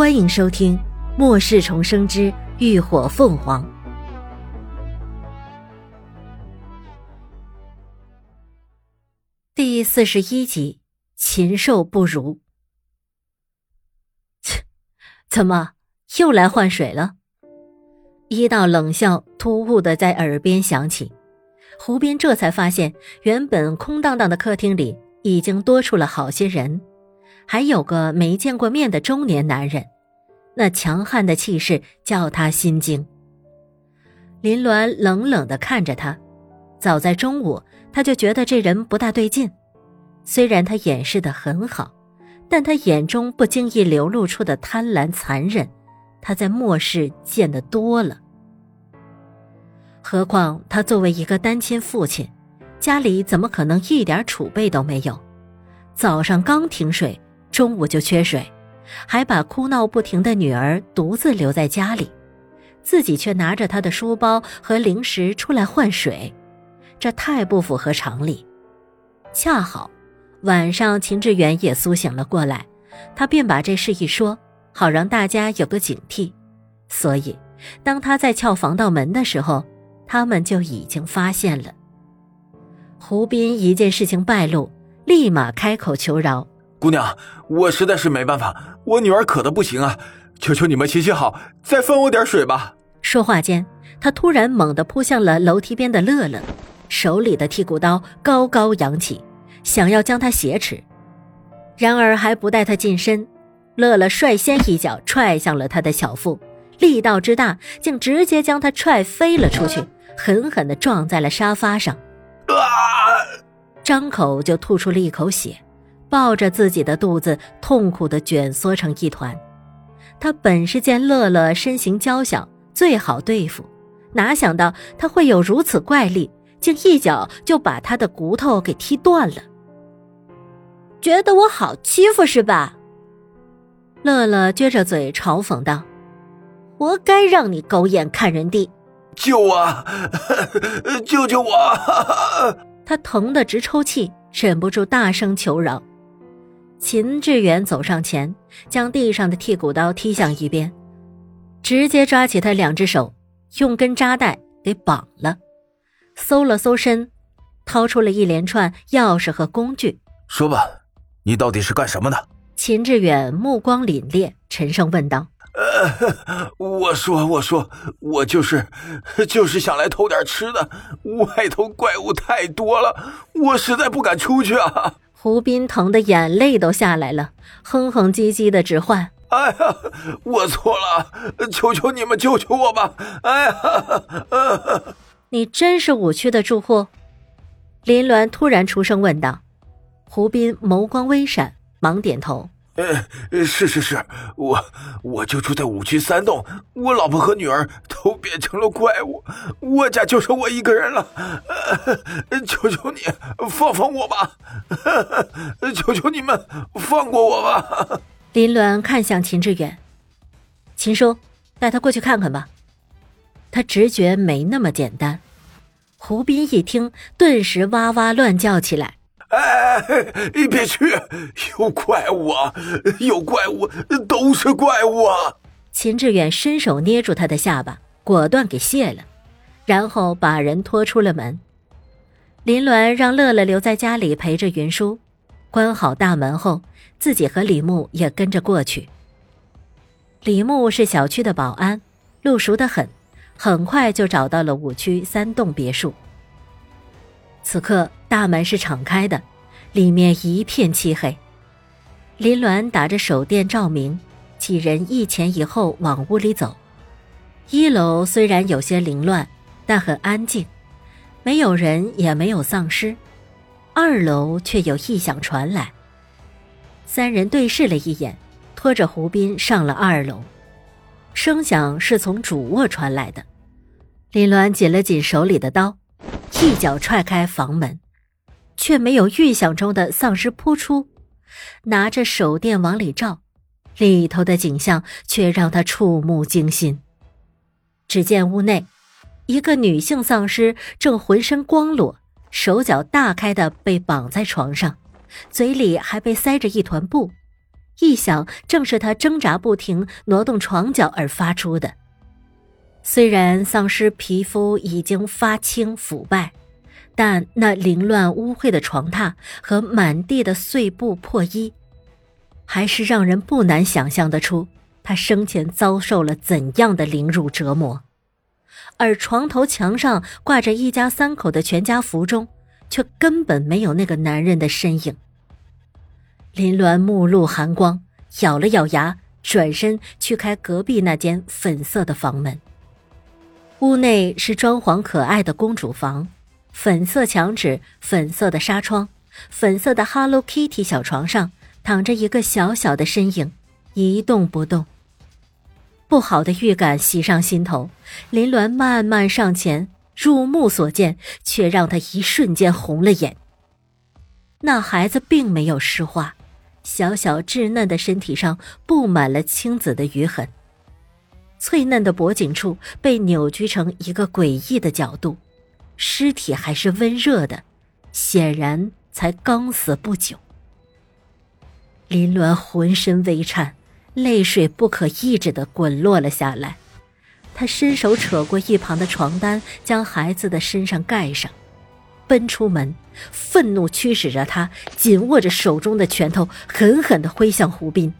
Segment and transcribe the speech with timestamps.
[0.00, 0.78] 欢迎收听
[1.18, 3.62] 《末世重生之浴火凤凰》
[9.54, 10.80] 第四十一集：
[11.16, 12.40] 禽兽不如。
[14.40, 14.64] 切，
[15.28, 15.72] 怎么
[16.16, 17.16] 又来换水了？
[18.28, 21.12] 一道冷笑突兀的在耳边响起，
[21.78, 22.94] 胡斌这才发现，
[23.24, 26.80] 原本空荡荡的客厅里已经多出了好些人。
[27.52, 29.84] 还有个没见过面的中年男人，
[30.54, 33.04] 那强悍的气势叫他心惊。
[34.40, 36.16] 林鸾冷冷的看着他，
[36.78, 37.60] 早在中午
[37.92, 39.50] 他就觉得这人不大对劲。
[40.22, 41.92] 虽然他掩饰的很好，
[42.48, 45.68] 但他眼中不经意流露出的贪婪残忍，
[46.22, 48.16] 他在末世见得多了。
[50.00, 52.30] 何况他作为一个单亲父亲，
[52.78, 55.20] 家里怎么可能一点储备都没有？
[55.96, 57.20] 早上刚停水。
[57.50, 58.50] 中午就缺水，
[59.06, 62.10] 还把哭闹不停的女儿独自留在家里，
[62.82, 66.32] 自己却拿着他的书包和零食出来换水，
[66.98, 68.46] 这太不符合常理。
[69.32, 69.90] 恰好
[70.42, 72.66] 晚上秦志远也苏醒了过来，
[73.14, 74.38] 他便把这事一说，
[74.72, 76.32] 好让大家有个警惕。
[76.88, 77.38] 所以，
[77.82, 79.64] 当他在撬防盗门的时候，
[80.06, 81.72] 他们就已经发现了。
[82.98, 84.70] 胡斌一见事情败露，
[85.04, 86.46] 立马开口求饶。
[86.80, 87.14] 姑娘，
[87.46, 89.96] 我实在是没办法，我女儿渴的不行啊！
[90.40, 92.74] 求求你们行行好，再分我点水吧。
[93.02, 93.64] 说话间，
[94.00, 96.40] 他突然猛地扑向了楼梯边的乐乐，
[96.88, 99.22] 手里的剔骨刀高高扬起，
[99.62, 100.82] 想要将他挟持。
[101.76, 103.26] 然而还不待他近身，
[103.76, 106.40] 乐乐率先一脚踹向了他的小腹，
[106.78, 109.84] 力道之大，竟直接将他踹飞了出去，
[110.16, 111.94] 狠狠地撞在了沙发上，
[112.46, 112.56] 啊！
[113.82, 115.54] 张口就吐出了一口血。
[116.10, 119.34] 抱着自己的肚子，痛苦的卷缩成一团。
[120.18, 123.64] 他本是见乐乐身形娇小，最好对付，
[124.12, 129.36] 哪想到他会有如此怪力，竟一脚就把他的骨头给踢断了。
[131.00, 132.74] 觉得我好欺负是吧？
[134.02, 135.82] 乐乐撅着嘴嘲讽道
[136.76, 138.68] ：“活该让你狗眼看人低！”
[139.16, 139.84] 救啊！
[141.06, 141.48] 救救我！
[142.84, 145.82] 他疼得直抽泣，忍不住大声求饶。
[146.80, 148.34] 秦志远走上前，
[148.70, 150.72] 将地上的剔骨刀踢向一边，
[151.62, 153.14] 直接抓起他两只手，
[153.58, 155.36] 用根扎带给绑了。
[156.16, 157.10] 搜了搜身，
[157.66, 160.00] 掏出了一连串钥匙和工具。
[160.26, 160.66] 说吧，
[161.22, 162.28] 你到底是干什么的？
[162.56, 167.68] 秦志远目光凛冽，沉声问道：“呃，我说，我说，
[168.00, 168.66] 我就是，
[169.28, 170.70] 就是想来偷点吃的。
[171.36, 177.32] 外头怪物太多了，我实在不敢出去啊。”胡斌疼的眼泪都下来了，
[177.62, 179.76] 哼哼唧唧的直唤：“哎呀，
[180.24, 181.12] 我错了，
[181.52, 183.54] 求求你们救救我吧！”哎呀，
[185.28, 186.86] 你真是五区的住户？
[187.84, 189.40] 林鸾突然出声问道。
[190.04, 192.48] 胡斌眸光微闪，忙点头。
[192.76, 193.04] 呃，
[193.44, 194.02] 是是是，
[194.36, 194.64] 我
[195.02, 199.22] 我就住在五区三栋，我老婆和女儿都变成了怪物，
[199.58, 201.06] 我家就剩我一个人了，
[202.46, 203.00] 求求你
[203.50, 204.32] 放放我吧，
[205.74, 208.00] 求求你们放过我吧。
[208.32, 209.76] 林鸾看向秦志远，
[210.76, 211.18] 秦叔，
[211.58, 212.48] 带他过去看看吧。
[213.50, 215.18] 他直觉没那么简单。
[215.98, 218.94] 胡斌一听，顿时哇哇乱叫起来。
[219.30, 219.80] 哎，
[220.50, 220.84] 别去！
[221.58, 222.52] 有怪物啊！
[222.98, 223.68] 有怪物，
[224.06, 225.36] 都是怪物啊！
[225.72, 229.04] 秦志远伸手捏住他的下巴，果断给卸了，
[229.64, 231.38] 然后把人拖出了门。
[232.42, 234.98] 林鸾让乐乐留在家里陪着云舒，
[235.50, 236.62] 关好大门后，
[236.98, 238.88] 自己和李牧也跟着过去。
[240.24, 241.80] 李牧是小区的保安，
[242.22, 242.88] 路熟得很，
[243.36, 245.94] 很快就找到了五区三栋别墅。
[247.42, 249.22] 此刻大门是敞开的，
[249.72, 251.16] 里面一片漆黑。
[252.16, 254.00] 林鸾打着手电照明，
[254.36, 256.56] 几人一前一后往屋里走。
[257.50, 259.28] 一楼虽然有些凌乱，
[259.64, 260.44] 但很安静，
[261.22, 262.96] 没有人也没有丧尸。
[263.74, 265.72] 二楼却有异响传来。
[266.86, 268.18] 三人对视了一眼，
[268.56, 270.20] 拖着胡斌上了二楼。
[271.14, 273.22] 声响是从主卧传来的。
[274.10, 275.76] 林鸾紧了紧手里的刀。
[276.42, 277.78] 一脚踹开房门，
[278.60, 280.86] 却没有预想中的丧尸扑出。
[281.64, 283.20] 拿着手电往里照，
[283.78, 286.80] 里头的景象却让他触目惊心。
[287.88, 288.66] 只见屋内，
[289.24, 291.96] 一个女性丧尸正浑身光裸，
[292.30, 294.76] 手脚大开的被绑在床上，
[295.30, 297.10] 嘴里还被塞着一团布，
[297.80, 301.72] 异响正是他挣扎不停、挪动床脚而发出的。
[302.82, 306.32] 虽然丧尸皮肤已经发青腐败，
[307.02, 311.54] 但那凌乱污秽的床榻和满地的碎布破衣，
[312.44, 314.46] 还是让人不难想象得出
[314.82, 317.80] 他生前遭受了怎样的凌辱折磨。
[318.76, 322.28] 而床头墙上挂着一家三口的全家福中，
[322.68, 324.94] 却根本没有那个男人的身影。
[326.34, 327.80] 林鸾目露寒光，
[328.20, 332.38] 咬了咬牙，转身去开隔壁那间粉色的房门。
[333.60, 336.06] 屋内是装潢可爱的公主房，
[336.52, 338.88] 粉色墙纸，粉色的纱窗，
[339.28, 341.32] 粉色的 Hello Kitty 小床上
[341.62, 343.32] 躺着一个小小的身影，
[343.74, 344.66] 一动不动。
[345.88, 347.70] 不好的预感袭上心头，
[348.10, 353.16] 林鸾慢慢上前，入目所见却让他一瞬间红了眼。
[354.42, 356.14] 那孩子并没有石化。
[356.62, 360.28] 小小稚嫩的身体上布满了青紫的余痕，
[361.38, 365.16] 脆嫩的脖颈处被扭曲成一个诡异的角度，
[365.82, 367.42] 尸体还是温热的，
[367.90, 370.18] 显然才刚死不久。
[371.88, 373.54] 林鸾浑身微颤，
[373.94, 376.58] 泪水不可抑制的滚落了下来，
[377.34, 381.32] 他伸手扯过一旁的床单，将孩子的身上盖上。
[382.06, 382.74] 奔出门，
[383.10, 387.94] 愤怒驱使着他紧握着手中的拳头，狠狠地挥向胡斌，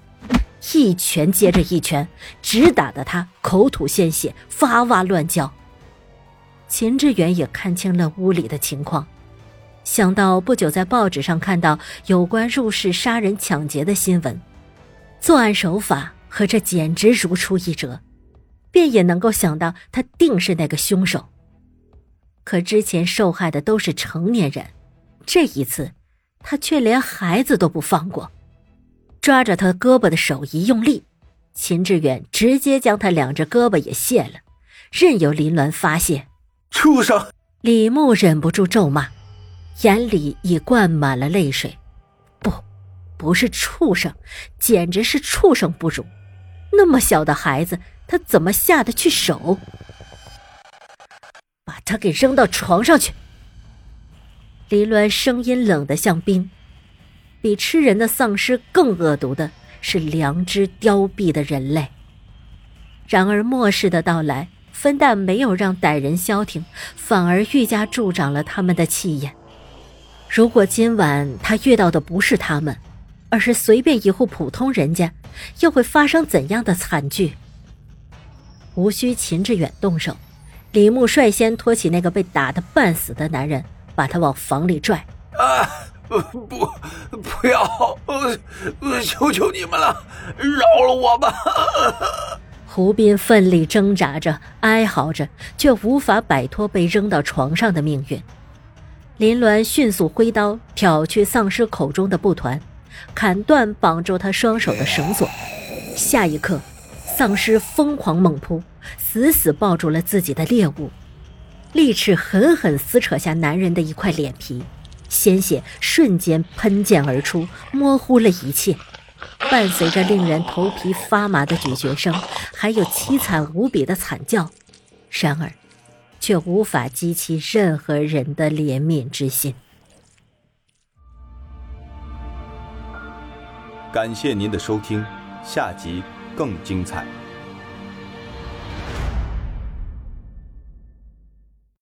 [0.74, 2.06] 一拳接着一拳，
[2.42, 5.50] 直打得他口吐鲜血，哇哇乱叫。
[6.70, 9.04] 秦志远也看清了屋里的情况，
[9.82, 11.76] 想到不久在报纸上看到
[12.06, 14.40] 有关入室杀人抢劫的新闻，
[15.20, 18.00] 作案手法和这简直如出一辙，
[18.70, 21.28] 便也能够想到他定是那个凶手。
[22.44, 24.64] 可之前受害的都是成年人，
[25.26, 25.90] 这一次，
[26.38, 28.30] 他却连孩子都不放过，
[29.20, 31.02] 抓着他胳膊的手一用力，
[31.52, 34.38] 秦志远直接将他两只胳膊也卸了，
[34.92, 36.28] 任由林鸾发泄。
[36.70, 37.26] 畜生！
[37.60, 39.08] 李牧忍不住咒骂，
[39.82, 41.76] 眼里已灌满了泪水。
[42.38, 42.52] 不，
[43.18, 44.14] 不是畜生，
[44.58, 46.06] 简直是畜生不如。
[46.72, 49.58] 那么小的孩子，他怎么下得去手？
[51.64, 53.12] 把他给扔到床上去。
[54.68, 56.48] 林鸾声音冷得像冰，
[57.42, 59.50] 比吃人的丧尸更恶毒的
[59.80, 61.88] 是良知凋敝的人类。
[63.08, 64.48] 然而末世的到来，
[64.80, 66.64] 分但没有让歹人消停，
[66.96, 69.30] 反而愈加助长了他们的气焰。
[70.26, 72.74] 如果今晚他遇到的不是他们，
[73.28, 75.12] 而是随便一户普通人家，
[75.58, 77.34] 又会发生怎样的惨剧？
[78.74, 80.16] 无需秦志远动手。
[80.72, 83.62] 李牧率先拖起那个被打得半死的男人，
[83.94, 85.04] 把他往房里拽。
[85.36, 85.68] 啊，
[86.08, 86.18] 不，
[87.18, 87.98] 不要！
[88.06, 90.02] 呃求求你们了，
[90.38, 91.34] 饶了我吧！
[92.72, 95.28] 胡斌奋力挣扎着，哀嚎着，
[95.58, 98.22] 却无法摆脱被扔到床上的命运。
[99.16, 102.60] 林鸾迅速挥刀挑去丧尸口中的布团，
[103.12, 105.28] 砍断绑住他双手的绳索。
[105.96, 106.60] 下一刻，
[107.04, 108.62] 丧尸疯狂猛扑。
[108.96, 110.90] 死死抱住了自己的猎物，
[111.72, 114.62] 利齿狠狠撕扯下男人的一块脸皮，
[115.08, 118.76] 鲜血瞬间喷溅而出，模糊了一切。
[119.50, 122.14] 伴随着令人头皮发麻的咀嚼声，
[122.54, 124.48] 还有凄惨无比的惨叫，
[125.10, 125.52] 然而，
[126.20, 129.54] 却无法激起任何人的怜悯之心。
[133.92, 135.04] 感谢您的收听，
[135.42, 136.00] 下集
[136.36, 137.04] 更精彩。